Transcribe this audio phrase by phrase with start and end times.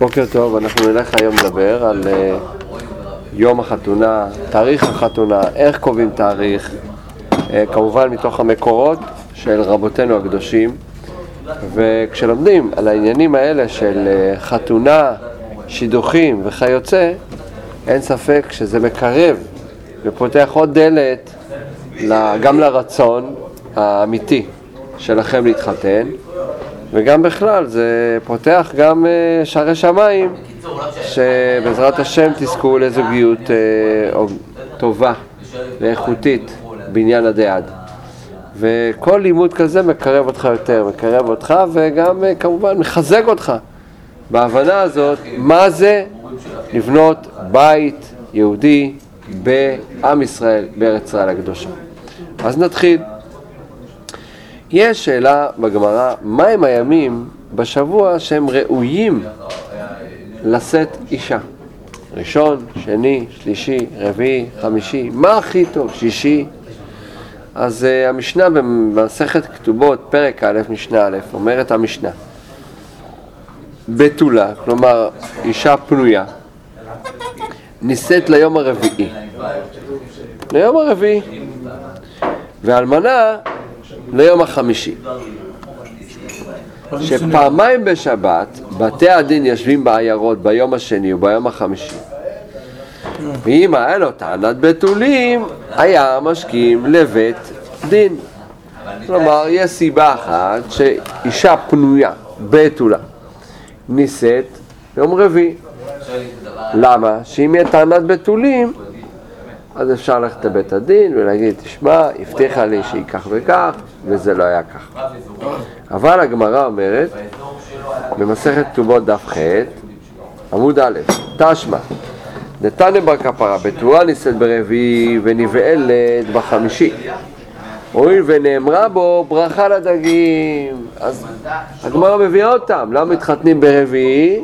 [0.00, 2.64] בוקר טוב, אנחנו נלך היום לדבר על uh,
[3.32, 6.70] יום החתונה, תאריך החתונה, איך קובעים תאריך,
[7.32, 7.36] uh,
[7.72, 8.98] כמובן מתוך המקורות
[9.34, 10.76] של רבותינו הקדושים,
[11.74, 15.12] וכשלומדים על העניינים האלה של uh, חתונה,
[15.68, 17.12] שידוכים וכיוצא,
[17.86, 19.36] אין ספק שזה מקרב
[20.02, 21.30] ופותח עוד דלת
[22.40, 23.34] גם לרצון
[23.76, 24.46] האמיתי
[24.98, 26.06] שלכם להתחתן.
[26.92, 30.34] וגם בכלל, זה פותח גם אה, שערי שמיים,
[31.02, 34.20] שבעזרת השם תזכו לזוגיות אה,
[34.78, 35.12] טובה
[35.80, 36.56] ואיכותית
[36.92, 37.64] בעניין הדעת.
[38.56, 43.52] וכל לימוד כזה מקרב אותך יותר, מקרב אותך וגם אה, כמובן מחזק אותך
[44.30, 46.04] בהבנה הזאת מה זה
[46.72, 48.92] לבנות בית יהודי
[49.42, 51.68] בעם ישראל, בארץ ישראל הקדושה.
[52.44, 52.98] אז נתחיל.
[54.72, 59.22] יש שאלה בגמרא, מהם הימים בשבוע שהם ראויים
[60.44, 61.38] לשאת אישה?
[62.14, 65.94] ראשון, שני, שלישי, רביעי, חמישי, מה הכי טוב?
[65.94, 66.46] שישי?
[67.54, 72.10] אז uh, המשנה במסכת כתובות, פרק א', משנה א', אומרת המשנה
[73.88, 75.08] בתולה, כלומר
[75.44, 76.24] אישה פנויה,
[77.82, 79.08] נישאת ליום הרביעי.
[80.52, 81.20] ליום הרביעי.
[82.62, 83.36] ואלמנה
[84.12, 84.94] ליום החמישי.
[87.00, 91.96] שפעמיים בשבת בתי הדין יושבים בעיירות ביום השני וביום החמישי.
[93.42, 97.36] ואם היה לו טענת בתולים, היה משכים לבית
[97.88, 98.16] דין.
[99.06, 102.12] כלומר, יש סיבה אחת שאישה פנויה,
[102.50, 102.98] בתולה,
[103.88, 104.44] נישאת
[104.96, 105.54] יום רביעי.
[106.74, 107.18] למה?
[107.24, 108.72] שאם יהיה טענת בתולים,
[109.74, 114.62] אז אפשר ללכת לבית הדין ולהגיד, תשמע, הבטיחה לי שהיא כך וכך, וזה לא היה
[114.62, 115.08] כך.
[115.90, 117.10] אבל הגמרא אומרת,
[118.18, 119.36] במסכת כתובות דף ח',
[120.52, 120.98] עמוד א',
[121.38, 121.78] תשמע,
[122.60, 126.92] נתניה בר כפרה, בתורה נישאת ברביעי ונבעלת בחמישי.
[127.92, 130.86] הואיל ונאמרה בו ברכה לדגים.
[131.00, 131.26] אז
[131.84, 134.42] הגמרא מביאה אותם, למה מתחתנים ברביעי?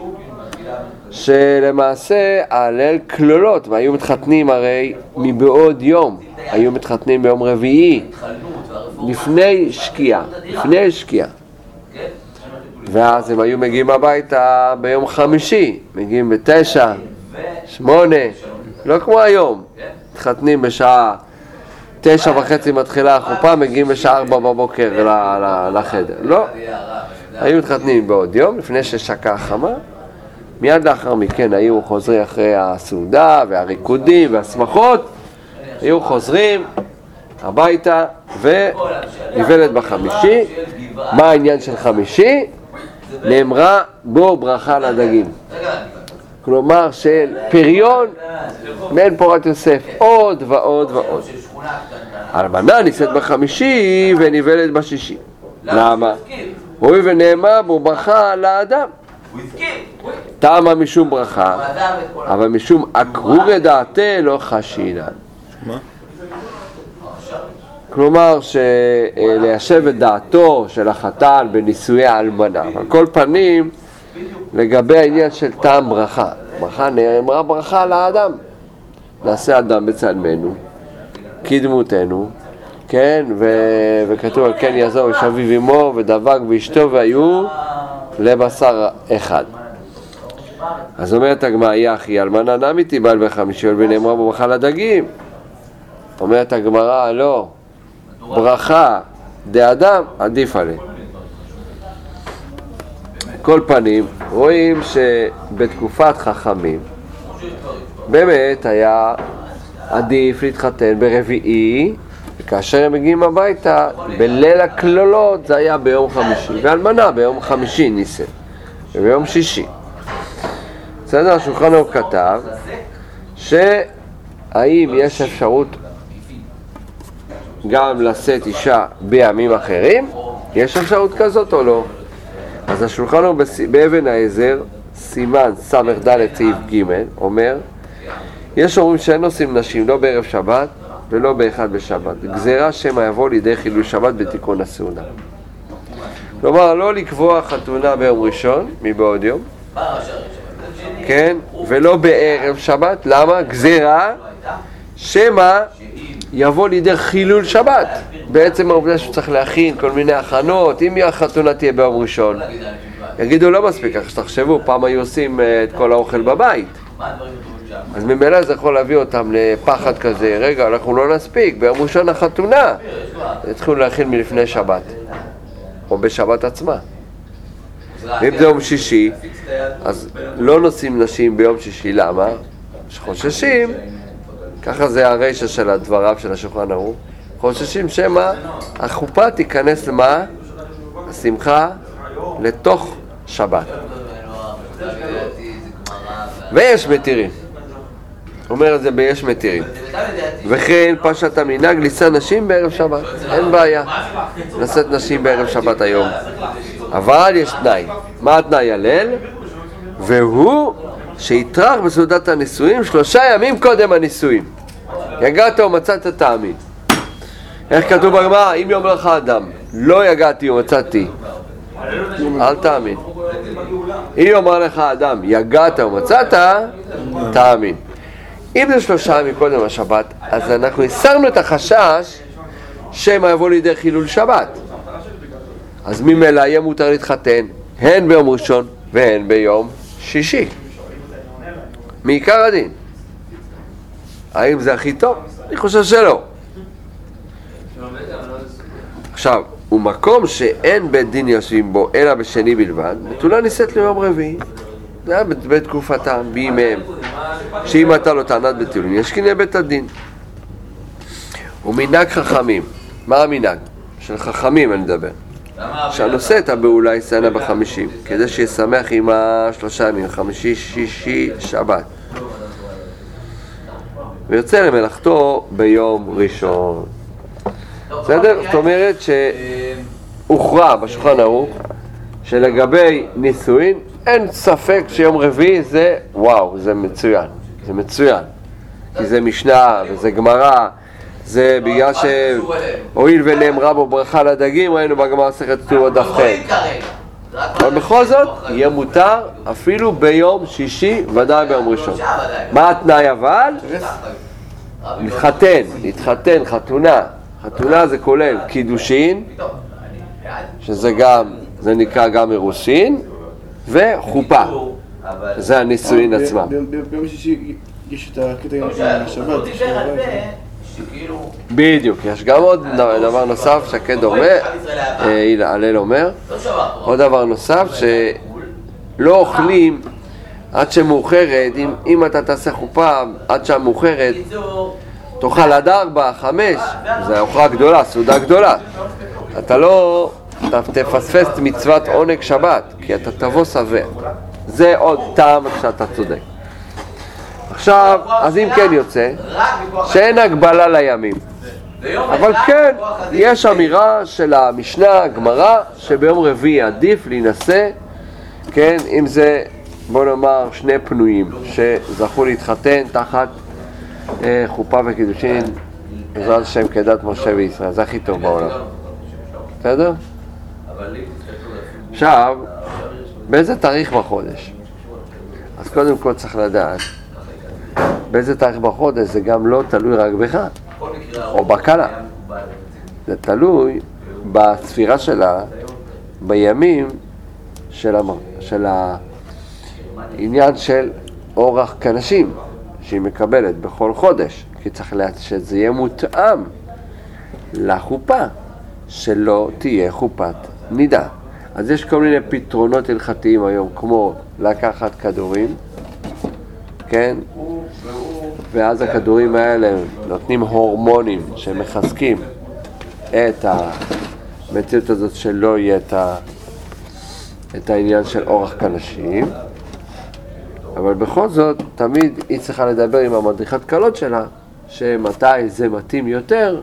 [1.11, 8.05] שלמעשה ההלל כלולות, והיו מתחתנים הרי מבעוד יום, היו מתחתנים ביום רביעי,
[9.09, 11.29] לפני שקיעה, לפני שקיעה.
[12.85, 16.93] ואז הם היו מגיעים הביתה ביום חמישי, מגיעים בתשע,
[17.67, 18.17] שמונה,
[18.85, 19.65] לא כמו היום,
[20.13, 21.17] מתחתנים בשעה
[22.01, 25.09] תשע וחצי מתחילה החופה, מגיעים בשעה ארבע בבוקר
[25.75, 26.15] לחדר.
[26.21, 26.47] לא,
[27.35, 29.73] היו מתחתנים בעוד יום, לפני ששקעה החמה.
[30.61, 35.09] מיד לאחר מכן היו חוזרים אחרי הסעודה והריקודים והשמחות,
[35.81, 36.65] היו חוזרים
[37.43, 38.05] הביתה
[38.41, 40.45] ונבלת בחמישי.
[40.95, 42.47] מה העניין של חמישי?
[43.25, 45.27] נאמרה בו ברכה לדגים.
[46.45, 48.07] כלומר של פריון
[48.91, 51.23] מעין פורת יוסף, עוד ועוד ועוד.
[52.35, 55.17] אלמנה נישאת בחמישי ונבלת בשישי.
[55.65, 56.15] למה?
[56.79, 58.89] הואיל ונאמר בו ברכה לאדם.
[60.39, 61.57] טעמה משום ברכה,
[62.17, 65.13] אבל משום עקרורי דעתה לא חשינן.
[67.91, 68.39] כלומר,
[69.17, 72.63] ליישב את דעתו של החתן בנישואי האלמנה.
[72.63, 73.71] על כל פנים,
[74.55, 76.31] לגבי העניין של טעם ברכה,
[76.61, 78.33] ברכה נאמרה ברכה לאדם.
[79.25, 80.55] נעשה אדם בצלמנו,
[81.45, 82.31] כדמותנו,
[82.89, 87.45] כן, ו- וכתוב על כן יעזור איש אביו אמו ודבק ואשתו והיו
[88.19, 89.45] לבשר אחד.
[90.99, 95.07] אז אומרת הגמרא, יחי, אלמנה נמי תיבל בחמישי, ונאמרה בברכה לדגים.
[96.21, 97.49] אומרת הגמרא, לא,
[98.21, 99.01] ברכה
[99.51, 100.79] דאדם עדיף עליה.
[103.43, 106.79] כל פנים, רואים שבתקופת חכמים
[108.09, 109.15] באמת היה
[109.89, 111.95] עדיף להתחתן ברביעי
[112.47, 118.25] וכאשר הם מגיעים הביתה, בליל הכלולות זה היה ביום חמישי, ואלמנה ביום חמישי ניסן,
[118.95, 119.67] וביום שישי.
[121.05, 122.43] בסדר, השולחן הוא כתב
[123.37, 125.67] שהאם יש אפשרות
[127.67, 130.11] גם לשאת אישה בימים אחרים?
[130.55, 131.85] יש אפשרות כזאת או לא?
[132.67, 133.35] אז השולחן הוא
[133.71, 134.63] באבן העזר,
[134.97, 136.83] סימן ס"ד סעיף ג',
[137.21, 137.57] אומר
[138.57, 140.69] יש אומרים שאין נושאים נשים לא בערב שבת
[141.11, 142.17] ולא באחד בשבת.
[142.25, 145.03] גזירה שמא יבוא לידי חילול שבת בתיקון הסעודה.
[146.41, 149.41] כלומר, לא לקבוע חתונה ביום ראשון, מבעוד יום,
[151.07, 151.37] כן,
[151.69, 153.43] ולא בערב שבת, למה?
[153.43, 154.15] גזירה
[154.97, 155.61] שמא
[156.33, 157.89] יבוא לידי חילול שבת.
[158.29, 162.41] בעצם העובדה שצריך להכין כל מיני הכנות, אם החתונה תהיה ביום ראשון,
[163.19, 166.69] יגידו לא מספיק, איך שתחשבו, פעם היו עושים אה, את כל האוכל בבית.
[167.95, 172.75] אז ממילא זה יכול להביא אותם לפחד כזה, רגע, אנחנו לא נספיק, ביום ראשון החתונה.
[173.51, 174.83] יתחילו להכין מלפני שבת,
[175.91, 176.77] או בשבת עצמה.
[178.21, 179.11] ואם זה יום שישי,
[179.85, 182.29] אז לא נוסעים נשים ביום שישי, למה?
[182.89, 183.75] שחוששים,
[184.63, 186.97] ככה זה הרשע של הדבריו של השולחן ערוך,
[187.41, 188.33] חוששים שמא
[188.79, 190.25] החופה תיכנס למה?
[191.09, 191.69] השמחה
[192.41, 192.97] לתוך
[193.27, 193.67] שבת.
[196.53, 197.31] ויש מתירים.
[198.51, 199.63] אומר את זה ביש מתירים.
[200.49, 203.85] וכן פשט המנהג לישא נשים בערב שבת, אין בעיה.
[204.61, 206.09] לשאת נשים בערב שבת היום.
[206.93, 207.87] אבל יש תנאי.
[208.21, 209.09] מה התנאי הלל?
[209.99, 210.75] והוא
[211.19, 214.45] שיטרח בסעודת הנישואים שלושה ימים קודם הנישואים.
[215.21, 216.55] יגעת ומצאת תאמין.
[217.71, 218.55] איך כתוב בגמרא?
[218.55, 221.07] אם יאמר לך אדם, לא יגעתי ומצאתי,
[222.41, 222.97] אל תאמין.
[224.19, 226.35] אם יאמר לך אדם, יגעת ומצאת,
[227.33, 227.75] תאמין.
[228.57, 232.19] אם זה שלושה ימים קודם השבת, אז אנחנו הסרנו את החשש
[232.93, 234.49] שמא יבוא לידי חילול שבת.
[235.85, 237.47] אז ממילא יהיה מותר להתחתן
[237.79, 239.69] הן ביום ראשון והן ביום
[240.01, 240.49] שישי.
[242.05, 242.71] מעיקר הדין.
[244.35, 245.17] האם זה הכי טוב?
[245.49, 246.23] אני חושב שלא.
[249.13, 249.43] עכשיו,
[249.73, 254.37] ומקום שאין בית דין יושבים בו אלא בשני בלבד, בתולה נישאת ליום רביעי.
[255.07, 256.81] זה היה בתקופתם, בימיהם.
[257.65, 259.87] שאם הייתה לו טענת בתולים, ישכיני בית הדין.
[261.67, 262.63] ומנהג חכמים,
[263.07, 263.59] מה המנהג?
[264.01, 265.09] של חכמים אני מדבר.
[265.91, 271.85] שהנושא את הבעולה יסיינה בחמישים, כדי שישמח עם השלושה ימים, חמישי, שישי, שבת.
[274.29, 276.85] ויוצא למלאכתו ביום ראשון.
[278.03, 278.43] בסדר?
[278.45, 281.51] זאת אומרת שהוכרע בשולחן ערוך
[282.23, 287.27] שלגבי נישואין אין ספק שיום רביעי זה וואו, זה מצוין,
[287.67, 288.25] זה מצוין.
[288.99, 290.69] כי זה משנה וזה גמרא
[291.25, 296.21] זה בגלל שהואיל ונאמרה בו ברכה לדגים ראינו בגמרא מסכת כתובות דף ח'
[297.35, 299.21] אבל בכל זאת יהיה מותר
[299.51, 301.95] אפילו ביום שישי ודאי ביום ראשון.
[302.53, 303.55] מה התנאי אבל?
[305.01, 307.03] להתחתן, להתחתן, חתונה.
[307.43, 309.25] חתונה זה כולל קידושין
[310.61, 311.31] שזה גם,
[311.61, 313.03] זה נקרא גם אירוסין
[313.69, 314.43] וחופה.
[315.37, 316.47] זה הנישואין עצמם.
[316.91, 317.55] ביום שישי
[317.91, 318.63] יש את הקטע עם
[319.07, 319.49] השבת
[321.51, 322.67] בדיוק, יש גם עוד
[323.03, 324.39] דבר נוסף שקד אומר,
[325.45, 326.11] הלל אומר,
[326.85, 329.81] עוד דבר נוסף שלא אוכלים
[330.53, 334.15] עד שמאוחרת, אם, אם אתה תעשה חופה עד שעה מאוחרת,
[335.21, 336.61] תאכל עד ארבע, חמש,
[337.07, 338.57] זו אוכלה גדולה, סעודה גדולה.
[339.39, 340.11] אתה לא
[340.73, 343.87] תפספס את מצוות עונג שבת, כי אתה תבוא שבע.
[344.47, 346.21] זה עוד טעם שאתה צודק.
[347.51, 349.13] עכשיו, אז אם כן יוצא,
[349.87, 351.15] שאין הגבלה לימים.
[351.95, 352.77] אבל כן,
[353.13, 357.71] יש אמירה של המשנה, הגמרא, שביום רביעי עדיף להינשא,
[358.53, 359.43] כן, אם זה,
[359.89, 363.29] בוא נאמר, שני פנויים שזכו להתחתן תחת
[364.23, 365.43] אה, חופה וקידושין,
[366.13, 368.49] בעזרת השם כדת משה וישראל, זה הכי טוב בעולם.
[369.61, 369.93] בסדר?
[371.91, 372.39] עכשיו,
[373.31, 374.53] באיזה תאריך בחודש?
[375.59, 376.81] אז קודם כל צריך לדעת
[378.11, 380.39] באיזה תאריך בחודש זה גם לא תלוי רק בך
[381.25, 381.89] או בכלה
[383.07, 383.81] זה תלוי
[384.33, 385.45] בספירה שלה
[386.21, 386.89] בימים
[387.71, 388.11] של, המ...
[388.41, 390.91] של העניין של
[391.37, 392.35] אורח כנשים
[392.81, 396.45] שהיא מקבלת בכל חודש כי צריך שזה יהיה מותאם
[397.53, 398.23] לחופה
[398.89, 401.09] שלא תהיה חופת נידה
[401.55, 405.57] אז יש כל מיני פתרונות הלכתיים היום כמו לקחת כדורים
[406.89, 407.17] כן?
[408.53, 409.77] ואז הכדורים האלה
[410.09, 412.17] נותנים הורמונים שמחזקים
[413.09, 416.17] את המציאות הזאת שלא יהיה את, ה...
[417.57, 419.25] את העניין של אורח כנשים
[420.77, 424.25] אבל בכל זאת, תמיד היא צריכה לדבר עם המדריכת קלות שלה
[424.69, 426.61] שמתי זה מתאים יותר,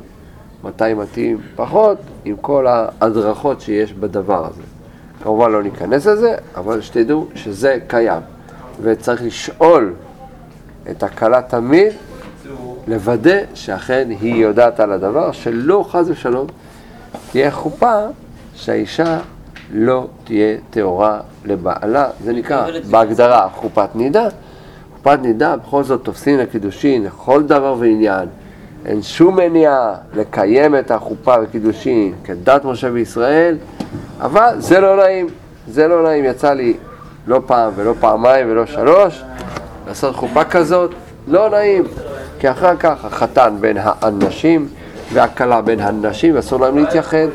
[0.64, 4.62] מתי מתאים פחות, עם כל ההדרכות שיש בדבר הזה.
[5.24, 8.22] כמובן לא ניכנס לזה, אבל שתדעו שזה קיים.
[8.82, 9.94] וצריך לשאול
[10.92, 11.94] את הכלה תמיד,
[12.88, 16.48] לוודא שאכן היא יודעת על הדבר, שלא חס ושלום
[17.32, 17.96] תהיה חופה
[18.56, 19.20] שהאישה
[19.74, 24.28] לא תהיה טהורה לבעלה, זה נקרא בהגדרה חופת נידה.
[24.94, 28.28] חופת נידה בכל זאת תופסים לקידושין לכל דבר ועניין.
[28.86, 33.58] אין שום מניעה לקיים את החופה וקידושין כדת משה וישראל,
[34.22, 35.28] אבל זה לא נעים.
[35.68, 36.74] זה לא נעים, יצא לי
[37.28, 39.24] לא פעם ולא פעמיים ולא שלוש,
[39.88, 40.92] לעשות חופה כזאת,
[41.28, 41.84] לא נעים.
[42.40, 44.68] כי אחר כך החתן בין האנשים
[45.14, 47.28] והכלה בין הנשים, אסור להם להתייחד.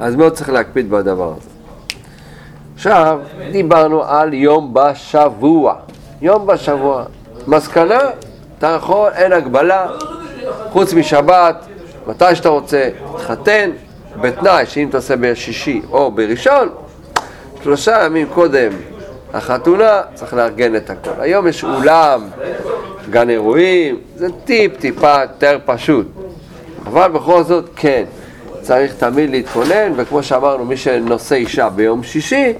[0.00, 1.50] אז מאוד צריך להקפיד בדבר הזה.
[2.74, 3.20] עכשיו,
[3.52, 5.74] דיברנו על יום בשבוע.
[6.22, 7.04] יום בשבוע.
[7.46, 7.98] מסקנה,
[8.58, 9.86] אתה יכול, אין הגבלה,
[10.72, 11.56] חוץ משבת,
[12.06, 13.70] מתי שאתה רוצה, תחתן,
[14.20, 16.68] בתנאי שאם תעשה בשישי או בראשון,
[17.62, 18.70] שלושה ימים קודם
[19.34, 21.10] החתונה, צריך לארגן את הכל.
[21.18, 22.28] היום יש אולם,
[23.10, 26.06] גן אירועים, זה טיפ טיפה יותר פשוט.
[26.86, 28.04] אבל בכל זאת, כן,
[28.60, 32.52] צריך תמיד להתכונן, וכמו שאמרנו, מי שנושא אישה ביום שישי,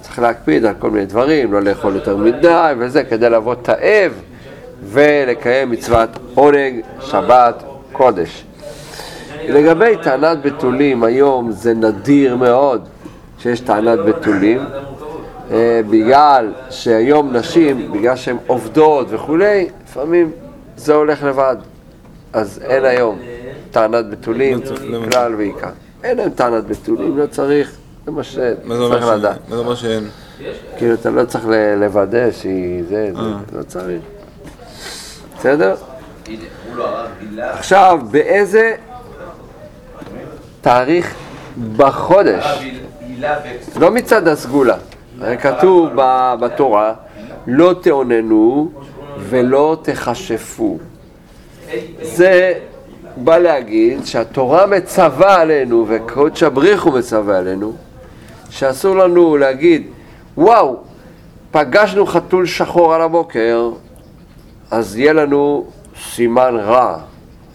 [0.00, 4.12] צריך להקפיד על כל מיני דברים, לא לאכול יותר מדי וזה, כדי לבוא תאב
[4.84, 8.44] ולקיים מצוות עונג שבת קודש.
[9.48, 12.88] לגבי טענת בתולים, היום זה נדיר מאוד
[13.38, 14.60] שיש טענת בתולים,
[15.50, 20.30] אה, בגלל שהיום נשים, בגלל שהן עובדות וכולי, לפעמים
[20.76, 21.56] זה הולך לבד.
[22.32, 23.18] אז אין היום
[23.70, 24.60] טענת בתולים,
[25.12, 25.68] כלל ועיקר.
[26.04, 29.38] אין היום טענת בתולים, לא צריך, זה מה שצריך לדעת.
[29.48, 30.04] מה זה אומר שאין?
[30.76, 33.36] כאילו, אתה לא צריך לוודא שהיא זה, זה, אה.
[33.52, 34.00] לא צריך.
[35.38, 35.74] בסדר?
[37.38, 38.74] עכשיו, באיזה
[40.60, 41.14] תאריך
[41.76, 42.44] בחודש,
[43.76, 44.76] לא מצד הסגולה,
[45.40, 45.88] כתוב
[46.40, 46.94] בתורה,
[47.46, 48.70] לא תאוננו
[49.18, 50.78] ולא תכשפו.
[52.02, 52.52] זה
[53.16, 57.72] בא להגיד שהתורה מצווה עלינו, וקודש הבריחו מצווה עלינו,
[58.50, 59.86] שאסור לנו להגיד,
[60.36, 60.76] וואו,
[61.50, 63.70] פגשנו חתול שחור על הבוקר,
[64.70, 65.66] אז יהיה לנו
[66.10, 66.98] סימן רע,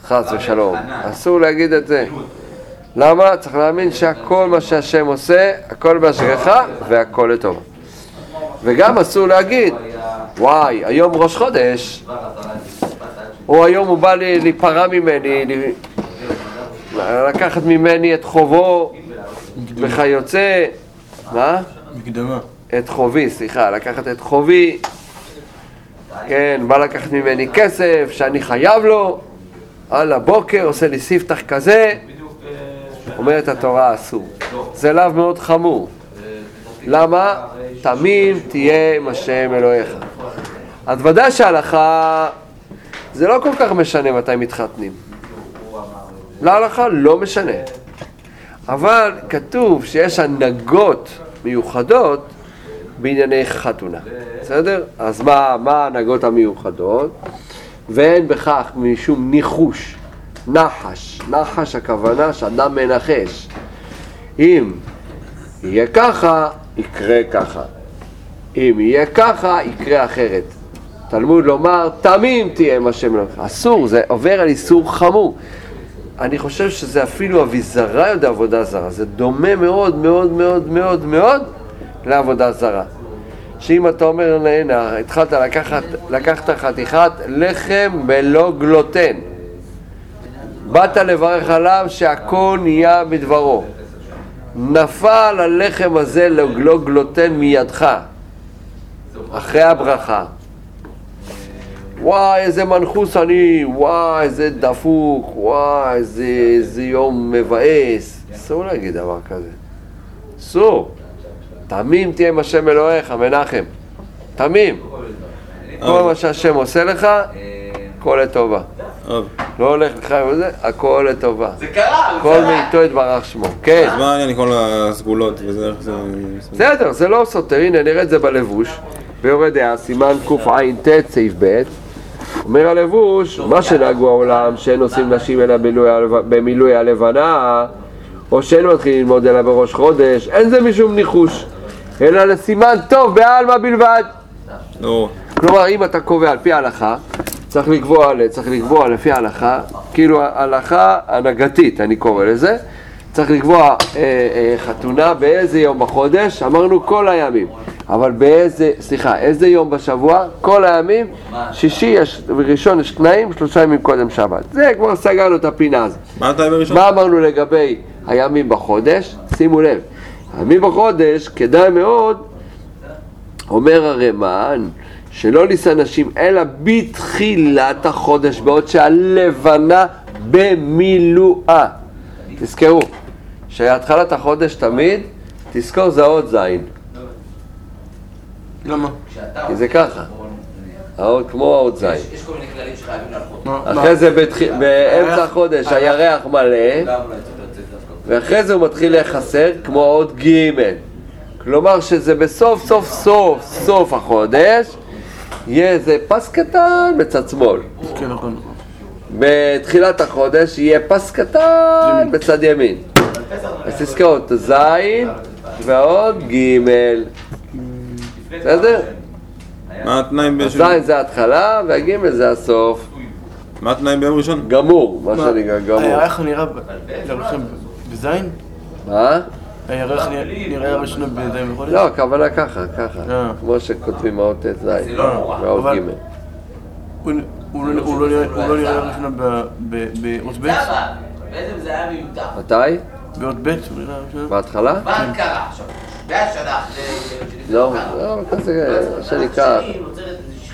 [0.03, 0.75] חס ושלום.
[1.03, 2.05] אסור להגיד את זה.
[2.95, 3.37] למה?
[3.37, 7.59] צריך להאמין שהכל מה שהשם עושה, הכל בהשגחה והכל לטוב.
[8.63, 9.73] וגם אסור להגיד,
[10.37, 12.03] וואי, היום ראש חודש,
[13.49, 15.45] או היום הוא בא להיפרע ממני,
[17.29, 18.93] לקחת ממני את חובו
[19.75, 20.65] וכיוצא,
[21.31, 21.61] מה?
[21.95, 22.39] מקדמה.
[22.77, 24.77] את חובי, סליחה, לקחת את חובי,
[26.27, 29.19] כן, בא לקחת ממני כסף שאני חייב לו,
[29.89, 31.93] על הבוקר עושה לי ספתח כזה,
[33.17, 34.27] אומרת התורה אסור.
[34.73, 35.89] זה לאו מאוד חמור.
[36.87, 37.47] למה?
[37.81, 39.89] תמים תהיה עם השם אלוהיך.
[40.87, 42.29] אז ודאי שההלכה,
[43.13, 44.91] זה לא כל כך משנה מתי מתחתנים.
[46.41, 47.51] להלכה לא משנה.
[48.69, 51.09] אבל כתוב שיש הנהגות
[51.45, 52.27] מיוחדות
[53.01, 53.99] בענייני חתונה.
[54.41, 54.83] בסדר?
[54.99, 57.11] אז מה, מה ההנהגות המיוחדות?
[57.89, 59.95] ואין בכך משום ניחוש,
[60.47, 61.19] נחש.
[61.29, 63.47] נחש הכוונה שאדם מנחש.
[64.39, 64.71] אם
[65.63, 67.61] יהיה ככה, יקרה ככה.
[68.57, 70.43] אם יהיה ככה, יקרה אחרת.
[71.09, 73.39] תלמוד לומר, תמים תהיה עם השם אלוהיך.
[73.39, 75.37] אסור, זה עובר על איסור חמור.
[76.19, 78.89] אני חושב שזה אפילו אביזרה יודע עבודה זרה.
[78.89, 81.43] זה דומה מאוד מאוד מאוד מאוד מאוד
[82.05, 82.83] לעבודה זרה.
[83.59, 89.13] שאם אתה אומר, הנה, התחלת לקחת, לקחת חתיכת לחם בלא גלוטן.
[90.71, 93.63] באת לברך עליו שהכל נהיה בדברו.
[94.55, 97.97] נפל הלחם הזה ללא גלוטן מידך,
[99.31, 100.25] אחרי הברכה.
[102.01, 106.23] וואי, איזה מנחוס אני, וואי, איזה דפוק, וואי, איזה,
[106.55, 108.21] איזה יום מבאס.
[108.35, 109.49] אסור להגיד דבר כזה.
[110.39, 110.91] אסור.
[111.71, 113.63] תמים תהיה עם השם אלוהיך, מנחם.
[114.35, 114.79] תמים.
[115.79, 117.07] כל מה שהשם עושה לך,
[117.99, 118.61] הכל לטובה.
[119.07, 119.25] טוב.
[119.59, 121.49] לא הולך לך וזה, הכל לטובה.
[121.59, 123.45] זה קרה, כל מאיתו יתברך שמו.
[123.63, 123.87] כן.
[123.91, 125.91] אז מה העניין עם כל הסגולות וזה, איך זה...
[126.51, 128.69] בסדר, זה לא סותר, הנה נראה את זה בלבוש.
[129.21, 131.61] ביורד דעה, סימן קע"ט, סעיף ב',
[132.45, 135.55] אומר הלבוש, מה שנהגו העולם, שאין עושים נשים אלא
[136.29, 137.65] במילוי הלבנה,
[138.31, 141.45] או שאין מתחילים ללמוד אלא בראש חודש, אין זה משום ניחוש,
[142.01, 144.03] אלא לסימן טוב בעלמא בלבד.
[144.79, 146.95] נו, כלומר, אם אתה קובע על פי ההלכה,
[147.47, 149.59] צריך לקבוע, צריך לקבוע לפי ההלכה,
[149.93, 152.57] כאילו ההלכה הנהגתית, אני קורא לזה,
[153.13, 157.47] צריך לקבוע אה, אה, חתונה באיזה יום בחודש, אמרנו כל הימים,
[157.89, 160.25] אבל באיזה, סליחה, איזה יום בשבוע?
[160.41, 161.07] כל הימים,
[161.51, 164.43] שישי יש, וראשון יש תנאים, שלושה ימים קודם שבת.
[164.51, 165.99] זה כבר סגרנו את הפינה הזאת.
[166.19, 166.77] מה אתה בראשון?
[166.77, 167.75] מה אמרנו לגבי
[168.07, 169.15] הימים בחודש?
[169.37, 169.79] שימו לב,
[170.37, 172.23] הימים בחודש, כדאי מאוד,
[173.49, 174.67] אומר הרמ"ן,
[175.11, 179.85] שלא לישא נשים אלא בתחילת החודש, בעוד שהלבנה
[180.31, 181.67] במילואה.
[182.39, 182.81] תזכרו,
[183.49, 184.99] שהתחלת החודש תמיד
[185.51, 186.65] תזכור זה האות זין,
[188.65, 188.89] למה?
[189.47, 190.03] כי זה ככה,
[190.97, 191.89] האות כמו האות זין.
[192.13, 193.45] יש כל מיני כללים שחייבים להלכות.
[193.45, 193.61] מה?
[193.65, 194.27] אחרי זה
[194.59, 196.93] באמצע החודש הירח מלא,
[198.07, 200.51] ואחרי זה הוא מתחיל להיחסר כמו אות ג'
[201.43, 204.67] כלומר שזה בסוף סוף סוף סוף החודש
[205.47, 207.59] יהיה איזה פס קטן בצד שמאל.
[207.99, 208.51] כן, נכון, נכון.
[209.19, 212.75] בתחילת החודש יהיה פס קטן בצד ימין.
[213.65, 214.53] אז תזכור את הז'
[215.65, 216.59] והאות ג'
[218.29, 218.81] בסדר?
[219.85, 222.87] מה התנאים ביום הז' זה ההתחלה והג' זה הסוף.
[223.61, 224.45] מה התנאים ביום ראשון?
[224.47, 225.81] גמור, מה שנקרא גמור.
[225.81, 226.45] הירח נראה
[228.01, 228.29] ב- לראשון בזין?
[228.87, 229.19] מה?
[229.69, 230.77] הירח נראה-
[231.29, 231.71] בזין בחודש?
[231.73, 232.99] לא, הכוונה ככה, ככה.
[233.09, 233.31] אה.
[233.39, 235.39] כמו שכותבים האות ט' ז' זה לא נורא.
[235.41, 235.79] והאות ג'.
[237.03, 237.11] הוא-
[237.67, 238.07] לא- הוא לא
[238.57, 239.09] נראה- לא
[239.69, 240.41] ב- באות ב'?
[241.31, 242.21] בעצם זה היה מיותר.
[242.39, 242.77] מתי?
[243.19, 244.29] באות ב' הוא נראה ראשון?
[244.29, 244.73] בהתחלה?
[244.85, 245.65] מה קרה עכשיו?
[246.07, 246.83] והשנה אחרי...
[247.09, 247.73] שלפני לא?
[247.97, 249.61] לא, כזה, מה שנקרא,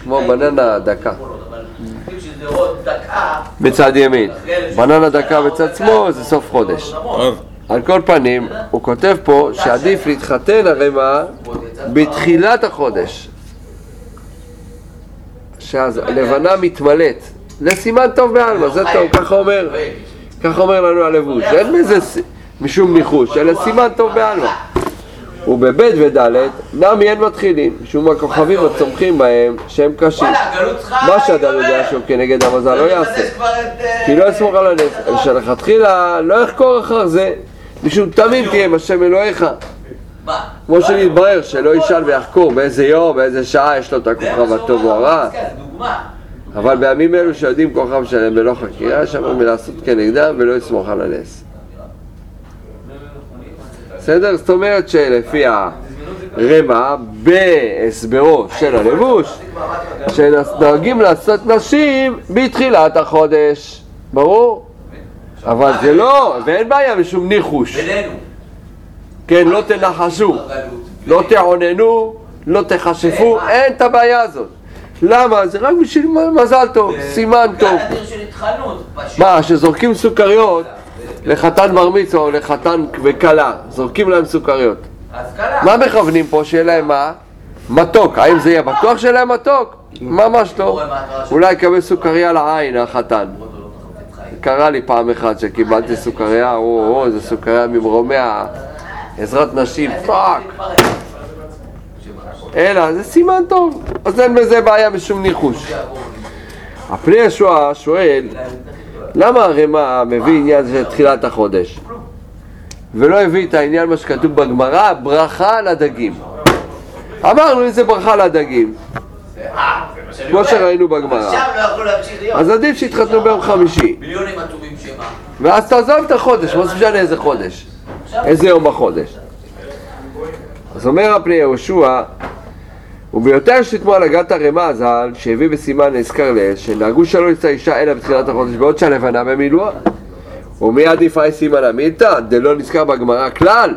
[0.03, 0.21] כמו.
[0.27, 1.11] בננה דקה.
[1.11, 1.63] אבל
[2.05, 3.41] כאילו שזה עוד דקה...
[3.61, 4.31] בצד ימין.
[4.75, 6.91] בננה דקה בצד שמאל זה סוף חודש.
[6.91, 11.23] טוב, על כל פנים, הוא כותב פה שעדיף להתחתן הרי מה?
[11.93, 13.29] בתחילת החודש.
[15.59, 17.23] שאז לבנה מתמלאת.
[17.59, 19.69] זה סימן טוב בעלמא, זה טוב, ככה אומר,
[20.43, 21.43] ככה אומר לנו הלבוש.
[21.43, 21.97] אין בזה
[22.61, 24.47] משום ניחוש, אלא סימן טוב בעלמא.
[25.47, 26.17] ובב' וד'
[26.73, 30.27] נמי אין מתחילים, משום הכוכבים הצומחים בהם שהם קשים.
[30.89, 33.21] מה שאדם יודע שהוא כנגד המזל לא יעשה.
[34.05, 37.33] כי לא יסמוך על הנס, שלכתחילה לא יחקור אחר זה,
[37.83, 39.45] משום תמים תהיה עם השם אלוהיך.
[40.65, 44.91] כמו שנתברר שלא ישאל ויחקור באיזה יום, באיזה שעה יש לו את הכוכב הטוב או
[44.91, 46.01] הרע, זה דוגמה.
[46.55, 51.43] אבל בימים אלו שיודעים כוכב שלהם בלא חקירה, שם מלעשות כנגדם ולא יסמוך על הנס.
[54.07, 54.37] בסדר?
[54.37, 59.37] זאת אומרת שלפי הרמ"א, בהסברו של הלבוש,
[60.15, 63.81] שנוהגים לעשות נשים בתחילת החודש,
[64.13, 64.65] ברור?
[65.45, 67.77] אבל זה לא, ואין בעיה משום ניחוש.
[69.27, 70.37] כן, לא תנחשו.
[71.07, 72.15] לא תעוננו,
[72.47, 74.49] לא תכשפו, אין את הבעיה הזאת.
[75.01, 75.47] למה?
[75.47, 76.07] זה רק בשביל
[76.41, 77.79] מזל טוב, סימן טוב.
[79.17, 80.65] מה, שזורקים סוכריות
[81.27, 84.77] לחתן בר מצווה או לחתן וכלה, זורקים להם סוכריות.
[85.63, 86.41] מה מכוונים פה?
[86.43, 87.11] שיהיה להם מה?
[87.69, 88.17] מתוק.
[88.17, 89.75] האם זה יהיה בטוח שיהיה להם מתוק?
[90.01, 90.81] ממש לא.
[91.31, 93.25] אולי יקבל סוכריה לעין החתן.
[94.41, 98.15] קרה לי פעם אחת שקיבלתי סוכריה, או, או, איזה סוכריה ממרומי
[99.17, 100.41] עזרת נשים, fuck.
[102.55, 105.73] אלא, זה סימן טוב, אז אין בזה בעיה משום ניחוש.
[106.89, 108.27] הפני ישוע שואל,
[109.15, 111.79] למה הרמ"א מביא עניין של תחילת החודש?
[112.95, 116.13] ולא הביא את העניין מה שכתוב בגמרא, ברכה לדגים.
[117.25, 118.73] אמרנו אם זה ברכה לדגים,
[120.29, 121.33] כמו שראינו בגמרא.
[121.57, 122.33] לא.
[122.33, 125.03] אז עדיף שיתחתנו ביום חמישי, מיליונים עצומים שמה.
[125.41, 127.67] ואז תעזוב את החודש, מה זה משנה איזה חודש?
[128.25, 129.17] איזה יום בחודש?
[130.75, 132.01] אז אומר הפני יהושע,
[133.13, 137.93] וביותר שתמו על הגת הרמ"א ז"ל, שהביא בסימן נזכר לעיל, שנהגו שלא יצא אישה אלא
[137.93, 139.71] בתחילת החודש, בעוד שהלבנה במילואה.
[140.61, 142.19] ומי עדיף אי סימן עמיתא?
[142.19, 143.75] דלא נזכר בגמרא כלל.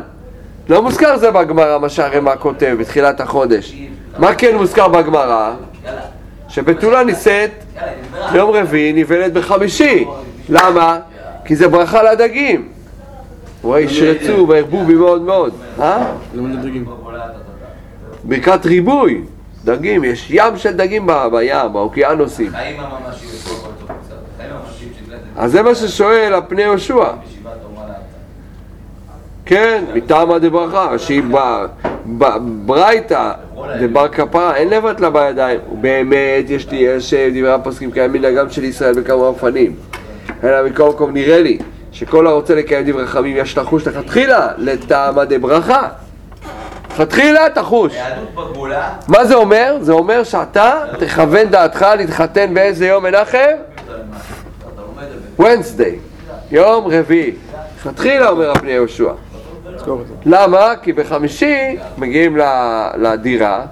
[0.69, 3.75] לא מוזכר זה בגמרא מה שהרמ"א כותב בתחילת החודש.
[4.19, 5.53] מה כן מוזכר בגמרא?
[6.47, 7.51] שבתולה נישאת.
[8.33, 10.05] יום רביעי נבלת בחמישי.
[10.49, 10.99] למה?
[11.45, 12.67] כי זה ברכה לדגים.
[13.63, 15.53] וישרצו וירבו בי מאוד מאוד.
[15.79, 16.05] אה?
[18.23, 19.21] ברכת ריבוי.
[19.65, 22.51] דגים, יש ים של דגים בים, באוקיינוסים.
[22.51, 23.31] חיים הממשיים.
[25.37, 27.05] אז זה מה ששואל הפני יהושע.
[29.45, 31.23] כן, מטעמא דברכה, שהיא
[32.65, 33.31] ברייתא
[33.79, 35.59] דבר כפרה, אין לבט לה בידיים.
[35.81, 39.75] באמת, יש לי, יש אה, דברי הפוסקים קיימים גם של ישראל בכמה אופנים.
[40.43, 41.57] אלא מכל מקום נראה לי
[41.91, 45.87] שכל הרוצה לקיים דברי חכמים יש לחוש לכתחילה לטעמא דברכה.
[46.93, 47.93] לכתחילה תחוש.
[47.93, 49.77] היהדות בגבולה, מה זה אומר?
[49.81, 53.37] זה אומר שאתה תכוון דעתך להתחתן באיזה יום מנחם?
[55.39, 55.95] Wednesday,
[56.51, 57.31] יום רביעי.
[57.77, 59.11] לכתחילה אומר הפני יהושע.
[60.25, 60.73] למה?
[60.81, 62.37] כי בחמישי מגיעים
[62.97, 63.65] לדירה,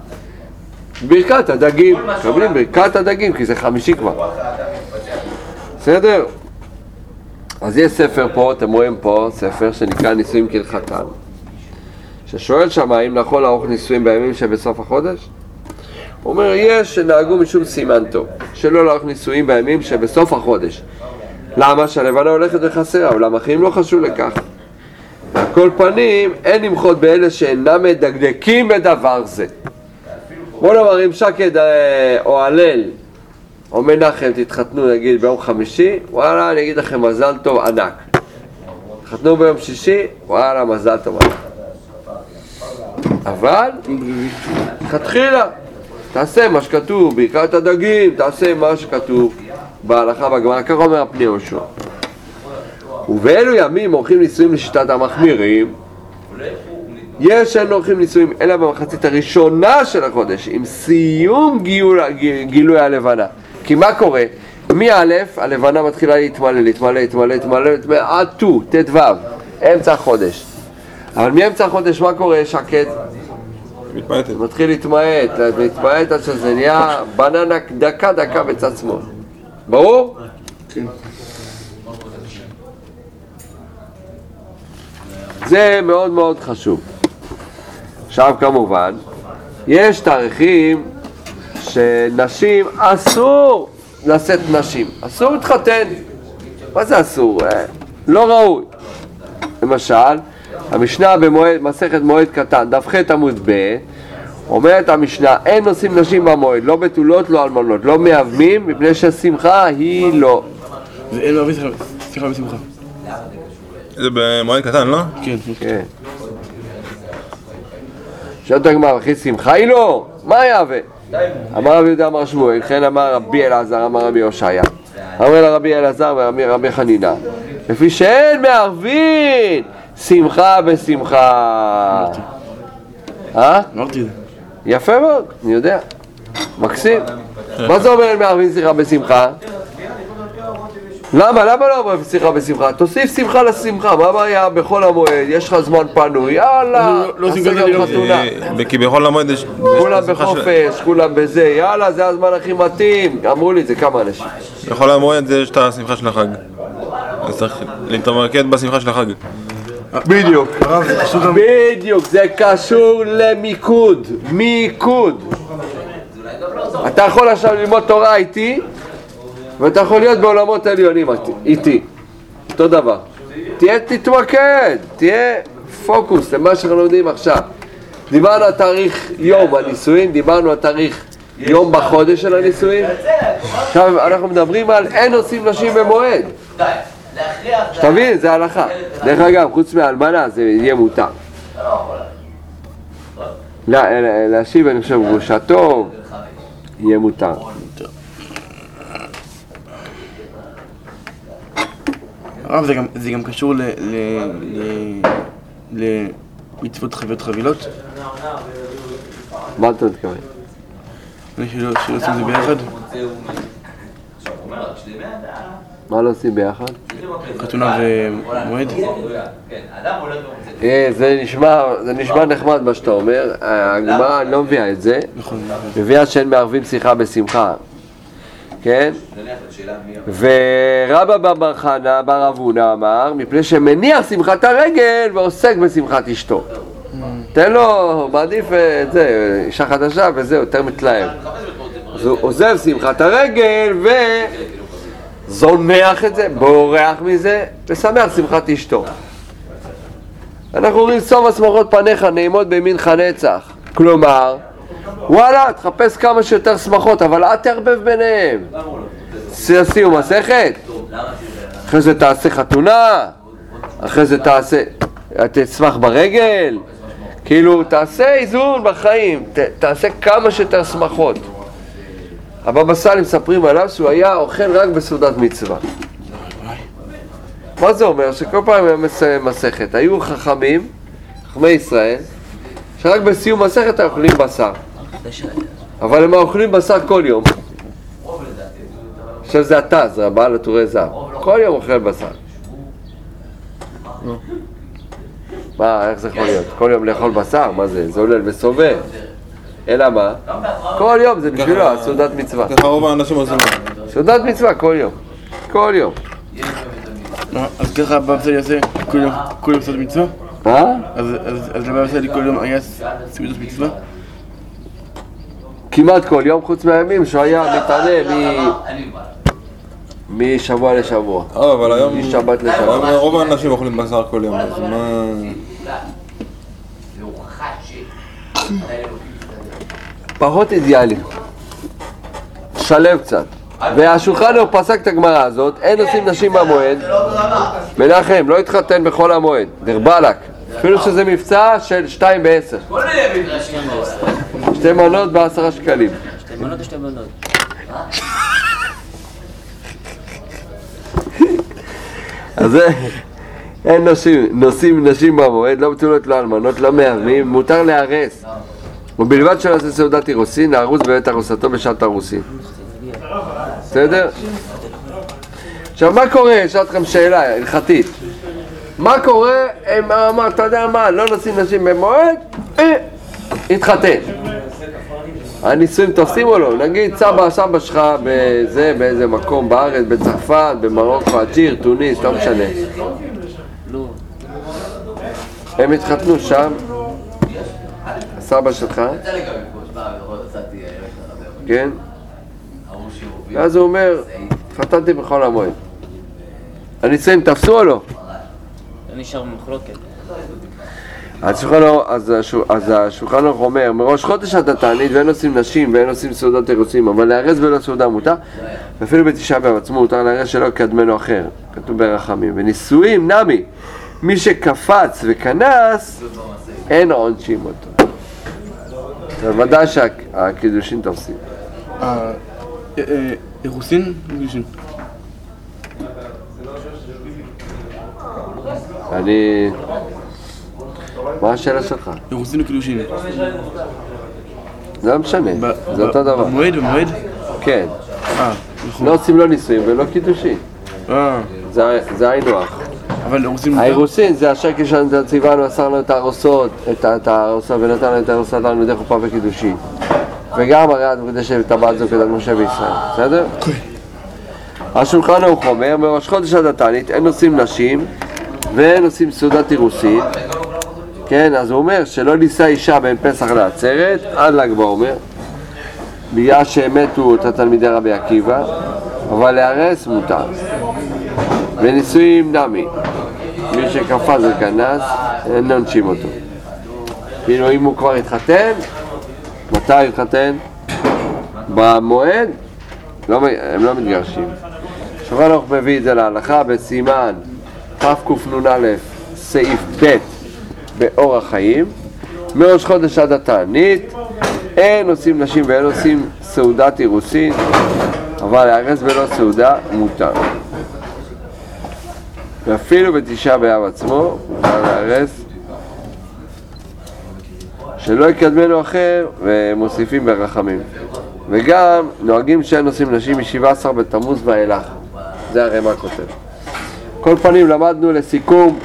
[1.08, 4.30] ברכת הדגים, מקבלים ברכת הדגים, כי זה חמישי כבר.
[5.78, 6.24] בסדר?
[7.60, 11.04] אז יש ספר פה, אתם רואים פה, ספר שנקרא נישואים כהלכתם,
[12.30, 15.28] ששואל שם האם נכון לערוך נישואים בימים שבסוף החודש?
[16.22, 20.82] הוא אומר, יש שנהגו משום סימן טוב, שלא לערוך נישואים בימים שבסוף החודש.
[21.56, 21.88] למה?
[21.88, 24.32] שהלבנה הולכת וחסרה, אולם אחרים לא חשוב לכך.
[25.32, 29.46] והכל כל פנים, אין למחות באלה שאינם מדקדקים בדבר זה.
[30.60, 32.84] בוא נאמר, אם שקד אה, או הלל
[33.72, 37.92] או מנחם תתחתנו נגיד ביום חמישי, וואלה, אני אגיד לכם מזל טוב ענק.
[39.02, 41.49] תתחתנו ביום שישי, וואלה, מזל טוב ענק.
[43.26, 43.70] אבל,
[44.84, 45.46] לכתחילה,
[46.12, 49.34] תעשה מה שכתוב, בעיקר את הדגים, תעשה מה שכתוב
[49.82, 51.58] בהלכה בגמרא, ככה אומר הפני יהושע.
[53.08, 55.74] ובאלו ימים עורכים נישואים לשיטת המחמירים,
[57.20, 62.00] יש שאין עורכים נישואים אלא במחצית הראשונה של החודש, עם סיום גילוי,
[62.44, 63.26] גילוי הלבנה.
[63.64, 64.24] כי מה קורה?
[64.72, 65.02] מא',
[65.36, 68.98] הלבנה מתחילה להתמלא, להתמלא, להתמלא, להתמלא, להתמלא, עד ט"ו, ט"ו,
[69.62, 70.44] אמצע החודש.
[71.16, 72.88] אבל מאמצע החודש מה קורה, שקט?
[73.94, 74.30] מתמעטת.
[74.30, 79.02] מתחיל להתמעט, להתמעט עד שזה נהיה בננה דקה דקה בצד שמאל.
[79.68, 80.16] ברור?
[85.46, 86.80] זה מאוד מאוד חשוב.
[88.06, 88.94] עכשיו כמובן,
[89.66, 90.84] יש תאריכים
[91.60, 93.68] שנשים אסור
[94.06, 95.88] לשאת נשים, אסור להתחתן.
[96.74, 97.40] מה זה אסור?
[97.44, 97.64] אה,
[98.08, 98.64] לא ראוי.
[99.62, 100.16] למשל,
[100.70, 103.76] המשנה במועד, מסכת מועד קטן, דף ח עמוד ב,
[104.48, 110.20] אומרת המשנה, אין נושאים נשים במועד, לא בתולות, לא אלמנות, לא מאבמים, מפני שהשמחה היא
[110.20, 110.42] לא.
[111.12, 111.68] זה אין מערבים שיחה-
[112.12, 112.56] שיחה בשמחה.
[113.96, 114.98] זה במועד קטן, לא?
[115.24, 115.36] כן.
[115.58, 115.80] כן.
[118.44, 120.06] שואלת הגמרא, וכי שמחה היא לא?
[120.24, 120.78] מה יהווה?
[121.56, 124.62] אמר רבי יהודה אמר שמואל, כן אמר רבי אלעזר, אמר רבי הושעיה.
[125.20, 127.12] אמר לה רבי אלעזר ורבי רבי חנינא,
[127.68, 129.62] לפי שאין מערבין
[130.08, 132.06] שמחה בשמחה.
[133.36, 133.60] אה?
[133.76, 134.10] אמרתי את זה.
[134.66, 135.78] יפה מאוד, אני יודע.
[136.58, 137.00] מקסים.
[137.68, 139.26] מה זה אומר אין מערבין שמחה בשמחה?
[141.14, 141.44] למה?
[141.44, 142.72] למה לא אומר שמחה בשמחה?
[142.72, 145.10] תוסיף שמחה לשמחה, מה הבעיה בחול המועד?
[145.28, 148.22] יש לך זמן פנוי, יאללה, לא- לא תעשה כזה, גם לא- חתונה.
[148.58, 149.44] אה, כי בחול המועד יש...
[149.78, 153.20] כולם בחופש, כולם בזה, יאללה, זה הזמן הכי מתאים.
[153.32, 154.26] אמרו לי את זה כמה אנשים.
[154.68, 156.26] בחול המועד יש את השמחה של החג.
[157.28, 157.56] אז צריך
[157.88, 159.06] להתמקד בשמחה של החג.
[160.06, 160.48] בדיוק.
[161.34, 165.34] בדיוק, זה קשור למיקוד, מיקוד.
[166.86, 168.60] אתה יכול עכשיו ללמוד תורה איתי,
[169.60, 171.80] ואתה יכול להיות בעולמות עליונים איתי- איתי.
[172.50, 172.98] אותו דבר.
[173.58, 175.34] תהיה, תתמקד, תהיה
[175.86, 177.38] פוקוס למה שאנחנו לומדים עכשיו.
[178.10, 181.04] דיברנו על תאריך יום הנישואין, דיברנו על תאריך
[181.38, 182.84] יום בחודש של הנישואין.
[183.52, 186.24] עכשיו אנחנו מדברים על אין עושים נשים במועד.
[187.72, 188.66] שתבין, זה הלכה.
[189.04, 191.06] דרך אגב, חוץ מאלמנה זה יהיה מותר.
[193.68, 195.90] לה- לה- להשיב, אני חושב, גרושתו,
[196.80, 197.32] יהיה מותר.
[202.44, 203.62] הרב, זה גם- זה גם קשור ל...
[203.62, 205.00] ל-
[205.72, 206.08] ל-
[206.62, 207.66] למצוות חביות חבילות?
[209.58, 210.16] מה אתה מתכוון?
[211.38, 212.56] אני שלא שלא עושים את זה ביחד?
[215.90, 216.64] מה לא עושים ביחד?
[217.38, 218.72] חתונה ומועד?
[219.50, 219.60] כן,
[220.00, 220.50] הולך ומוצא.
[220.62, 225.40] אה, זה נשמע, זה נשמע נחמד מה שאתה אומר, הגמרא לא מביאה את זה, נכון.
[225.76, 227.54] מביאה שאין מערבים שיחה בשמחה,
[228.62, 228.92] כן?
[230.18, 236.44] ורבא בר חנא בר אבונה אמר, מפני שמניח שמחת הרגל ועוסק בשמחת אשתו.
[237.32, 241.10] תן לו, מעדיף אה, את זה, אישה חדשה וזהו, יותר מתלהב.
[241.94, 243.72] אז הוא עוזב שמחת הרגל
[245.30, 248.84] וזונח את זה, בורח מזה, ושמח שמחת אשתו.
[250.54, 253.52] אנחנו אומרים סוף השמחות פניך נעימות בימינך נצח.
[253.74, 254.36] כלומר,
[255.08, 258.44] וואלה, תחפש כמה שיותר שמחות, אבל אל תערבב ביניהם.
[259.32, 260.54] סיום מסכת,
[261.66, 263.06] אחרי זה תעשה חתונה,
[263.80, 264.62] אחרי זה תעשה,
[265.32, 266.58] תשמח ברגל,
[267.24, 269.24] כאילו תעשה איזון בחיים,
[269.58, 271.18] תעשה כמה שיותר שמחות.
[272.44, 275.56] הבבא סאלי מספרים עליו שהוא היה אוכל רק בסעודת מצווה.
[277.60, 278.12] מה זה אומר?
[278.12, 279.74] שכל פעם היה מסיים מסכת.
[279.74, 280.68] היו חכמים,
[281.30, 281.98] חכמי ישראל,
[282.78, 284.52] שרק בסיום מסכת היו אוכלים בשר.
[285.80, 287.24] אבל הם אוכלים בשר כל יום.
[289.24, 290.88] עכשיו זה הטז, הבעל עטורי זהב.
[291.12, 292.10] כל יום אוכל בשר.
[295.58, 296.46] מה, איך זה יכול להיות?
[296.58, 297.50] כל יום לאכול בשר?
[297.50, 297.90] מה זה?
[297.90, 298.76] זה עולל וסובב.
[299.70, 300.12] אלא מה?
[300.78, 302.46] כל יום זה בשבילו הסעודת מצווה.
[302.48, 303.36] ככה רוב האנשים עושים.
[303.88, 304.92] סעודת מצווה כל יום.
[305.52, 305.92] כל יום.
[307.36, 308.58] אה, אז ככה הבבא סאלי יעשה
[308.90, 310.04] כל יום- כל יום סעודת מצווה?
[310.46, 310.64] אה?
[310.94, 313.68] אז אז- אז לבבא סאלי כל יום היה סעודת מצווה?
[315.70, 318.50] כמעט כל יום, חוץ מהימים שהוא היה מתענה מ-
[320.18, 321.24] משבוע לשבוע.
[321.36, 321.98] אה, אבל היום...
[321.98, 322.58] משבת לשבת.
[322.68, 325.04] היום רוב האנשים אוכלים בשר כל יום, אז מה...
[330.20, 330.96] פחות אידיאלי.
[332.58, 333.24] שלב קצת.
[333.76, 336.78] והשולחן הוא פסק את הגמרא הזאת, אין עושים נשים במועד.
[337.78, 339.48] מנחם, לא התחתן בחול המועד.
[339.64, 340.16] דיר באלק.
[340.58, 342.58] אפילו שזה מבצע של שתיים בעשר.
[344.54, 345.90] שתי מנות בעשרה שקלים.
[346.20, 347.08] שתי בנות או שתי בנות?
[352.36, 352.58] אז
[353.64, 358.24] אין נשים, נושאים נשים במועד, לא בתולות, לא אלמנות, לא מהרמים, מותר להרס.
[359.00, 362.22] ובלבד שלא יעשה סעודת אירוסין, להרוס בבית ארוסתו בשעת הרוסין.
[363.60, 364.08] בסדר?
[365.72, 366.44] עכשיו, מה קורה?
[366.46, 367.86] אשאל אתכם שאלה הלכתית.
[368.78, 369.46] מה קורה
[369.78, 372.18] אם אמר, אתה יודע מה, לא נשים נשים במועד,
[372.58, 372.74] אה,
[373.50, 373.98] התחתן.
[375.42, 376.56] הנישואים תופסים או לא?
[376.56, 382.44] נגיד סבא, סבא שלך בזה, באיזה מקום בארץ, בצרפת, במרוקו, אלג'יר, טוניס, לא משנה.
[383.70, 383.86] לא.
[385.58, 386.52] הם התחתנו שם,
[388.18, 388.48] הסבא שלך, יצא לי גם לפגוש, בא ועוד עשיתי אה, הרב
[391.46, 391.70] כן?
[392.70, 393.38] ההוא שהוביל.
[393.38, 394.02] ואז הוא אומר,
[394.50, 395.50] התחתנתי בחול המועד.
[396.82, 397.80] הנישואים תפסו או לא?
[398.90, 399.74] זה נשאר במחלוקת.
[401.22, 401.44] אז
[402.70, 407.04] השולחן ערוך- אומר, מראש חודש אתה תענית ואין עושים נשים ואין עושים סעודת אירוסים, אבל
[407.04, 408.14] להרס בלא סעודה מותר,
[408.80, 411.22] ואפילו בתשעה באב עצמו מותר להרס שלא יקדמנו אחר,
[411.54, 412.32] כתוב ברחמים.
[412.36, 413.44] ונישואים, נמי,
[414.02, 416.02] מי שקפץ וכנס,
[416.70, 417.79] אין עונשים אותו.
[419.22, 421.16] ודאי שהקידושין תופסים.
[421.82, 422.12] אה,
[422.78, 423.12] אה, אה,
[423.44, 423.94] אירוסין?
[424.06, 424.42] גירושין.
[428.92, 429.50] אני...
[431.22, 431.90] מה השאלה שלך?
[432.10, 432.80] אירוסין וקידושין.
[434.82, 435.30] זה לא משנה,
[435.74, 436.24] זה אותו דבר.
[436.24, 436.88] במועד, במועד?
[437.40, 437.66] כן.
[438.18, 438.32] אה,
[438.68, 438.86] נכון.
[438.86, 440.38] לא עושים לא נישואים ולא קידושין.
[441.52, 442.59] זה היינו הך.
[443.10, 443.60] אבל מותר?
[443.60, 448.38] האירוסין זה השקל שלנו ציוונו, אסר לנו את הארוסות, את הארוסה ונתן לנו את הארוסה
[448.38, 449.56] לנו מדי חופה וקידושין.
[450.36, 453.24] וגם הרי את מקדשת את הבת זו כדת משה וישראל, בסדר?
[454.74, 457.84] השולחן ערוך אומר, מראש חודש עד התענית אין עושים נשים
[458.54, 460.00] ואין עושים סעודת אירוסין
[461.06, 464.94] כן, אז הוא אומר שלא נישא אישה בין פסח לעצרת עד ל"ג בעומר
[466.14, 468.44] בגלל שהם מתו את התלמידי רבי עקיבא
[469.10, 470.24] אבל להרס מותר
[471.56, 472.66] ונישואים נמי
[473.60, 474.82] מי שקפץ וכנס,
[475.34, 476.08] אין עונשים אותו.
[477.24, 478.52] כאילו אם הוא כבר התחתן,
[479.52, 480.36] מתי הוא התחתן?
[481.54, 482.28] במועד?
[483.08, 483.20] לא,
[483.54, 484.28] הם לא מתגרשים.
[485.08, 487.14] שולחן ערוך מביא את זה להלכה בסימן
[487.78, 488.58] תקנ"א
[489.16, 489.96] סעיף ב'
[490.78, 491.64] באור החיים
[492.34, 493.94] מראש חודש עד התענית
[494.56, 497.32] אין עושים נשים ואין עושים סעודת אירוסין
[498.22, 500.12] אבל להרס בלא סעודה מותר.
[502.44, 505.24] ואפילו בתשעה באב עצמו, מותר להרס,
[507.78, 510.60] שלא יקדמנו אחר, ומוסיפים ברחמים.
[511.30, 514.62] וגם נוהגים שאין נושאים נשים מ-17 בתמוז ואילך.
[515.32, 516.02] זה הרי מה כותב.
[517.00, 518.58] כל פנים למדנו לסיכום,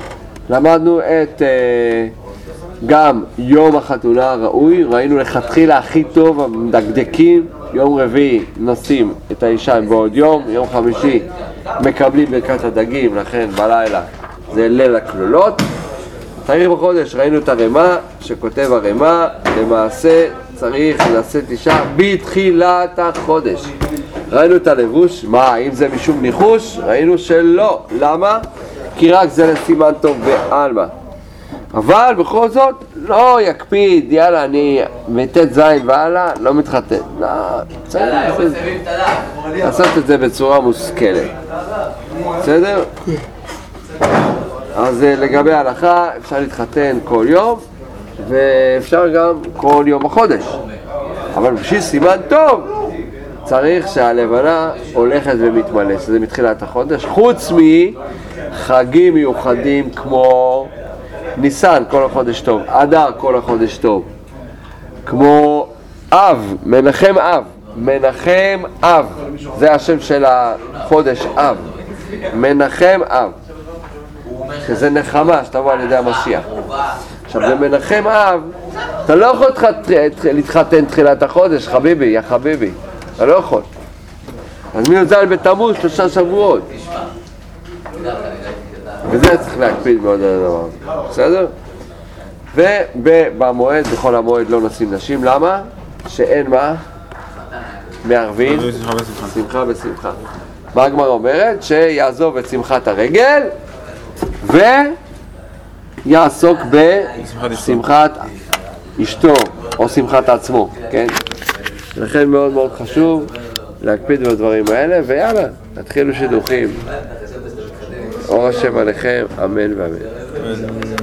[0.49, 2.07] למדנו את אה,
[2.85, 10.15] גם יום החתונה הראוי, ראינו לכתחילה הכי טוב, המדקדקים, יום רביעי נושאים את האישה בעוד
[10.15, 11.19] יום, יום חמישי
[11.81, 14.01] מקבלים ברכת הדגים, לכן בלילה
[14.53, 15.61] זה ליל הכלולות.
[16.45, 23.65] תאריך בחודש ראינו את הרמה, שכותב הרמה, למעשה צריך לשאת אישה בתחילת החודש.
[24.31, 26.79] ראינו את הלבוש, מה, האם זה משום ניחוש?
[26.83, 27.85] ראינו שלא.
[27.99, 28.39] למה?
[28.97, 30.85] כי רק זה לסימן טוב בעלמא.
[31.73, 32.75] אבל בכל זאת,
[33.07, 36.95] לא יקפיד, יאללה, אני מט"ז והלאה, לא מתחתן.
[37.19, 37.27] לא,
[37.93, 38.37] היום
[39.57, 41.31] לעשות- את זה בצורה מושכלת.
[42.39, 42.83] בסדר?
[44.77, 47.59] אז אה, לגבי ההלכה, אפשר להתחתן כל יום,
[48.27, 50.43] ואפשר גם כל יום החודש.
[51.35, 52.61] אבל בשביל סימן טוב,
[53.43, 60.67] צריך שהלבנה הולכת ומתמלא, שזה מתחילת החודש, חוץ מחגים מיוחדים כמו
[61.37, 64.05] ניסן, כל החודש טוב, אדר, כל החודש טוב,
[65.05, 65.67] כמו
[66.11, 67.43] אב, מנחם אב,
[67.75, 69.05] מנחם אב,
[69.59, 71.57] זה השם של החודש אב,
[72.33, 73.31] מנחם אב,
[74.67, 76.43] שזה נחמה שתבוא על ידי המשיח.
[77.25, 78.41] עכשיו במנחם אב,
[79.05, 79.87] אתה לא יכול להתחת-
[80.23, 82.71] להתחתן תחילת החודש, חביבי, יא חביבי,
[83.15, 83.61] אתה לא יכול.
[84.75, 86.61] אז מי"ז בתמוז, שלושה שבועות.
[89.15, 91.47] וזה צריך להקפיד מאוד על הדבר הזה, בסדר?
[92.55, 95.61] ובמועד, בחול המועד לא נשים נשים, למה?
[96.07, 96.75] שאין מה?
[98.05, 99.27] מערבין שמחה בשמחה.
[99.33, 100.11] שמחה בשמחה.
[100.75, 101.63] מה הגמרא אומרת?
[101.63, 103.41] שיעזוב את שמחת הרגל
[106.05, 107.49] יעסוק אשתו.
[107.49, 108.17] בשמחת
[109.03, 109.33] אשתו
[109.79, 111.07] או שמחת עצמו, כן?
[111.97, 113.25] לכן מאוד מאוד חשוב
[113.81, 116.67] להקפיד בדברים האלה, ויאללה, תתחילו שידוכים.
[118.27, 120.85] אור השם עליכם, אמן ואמן.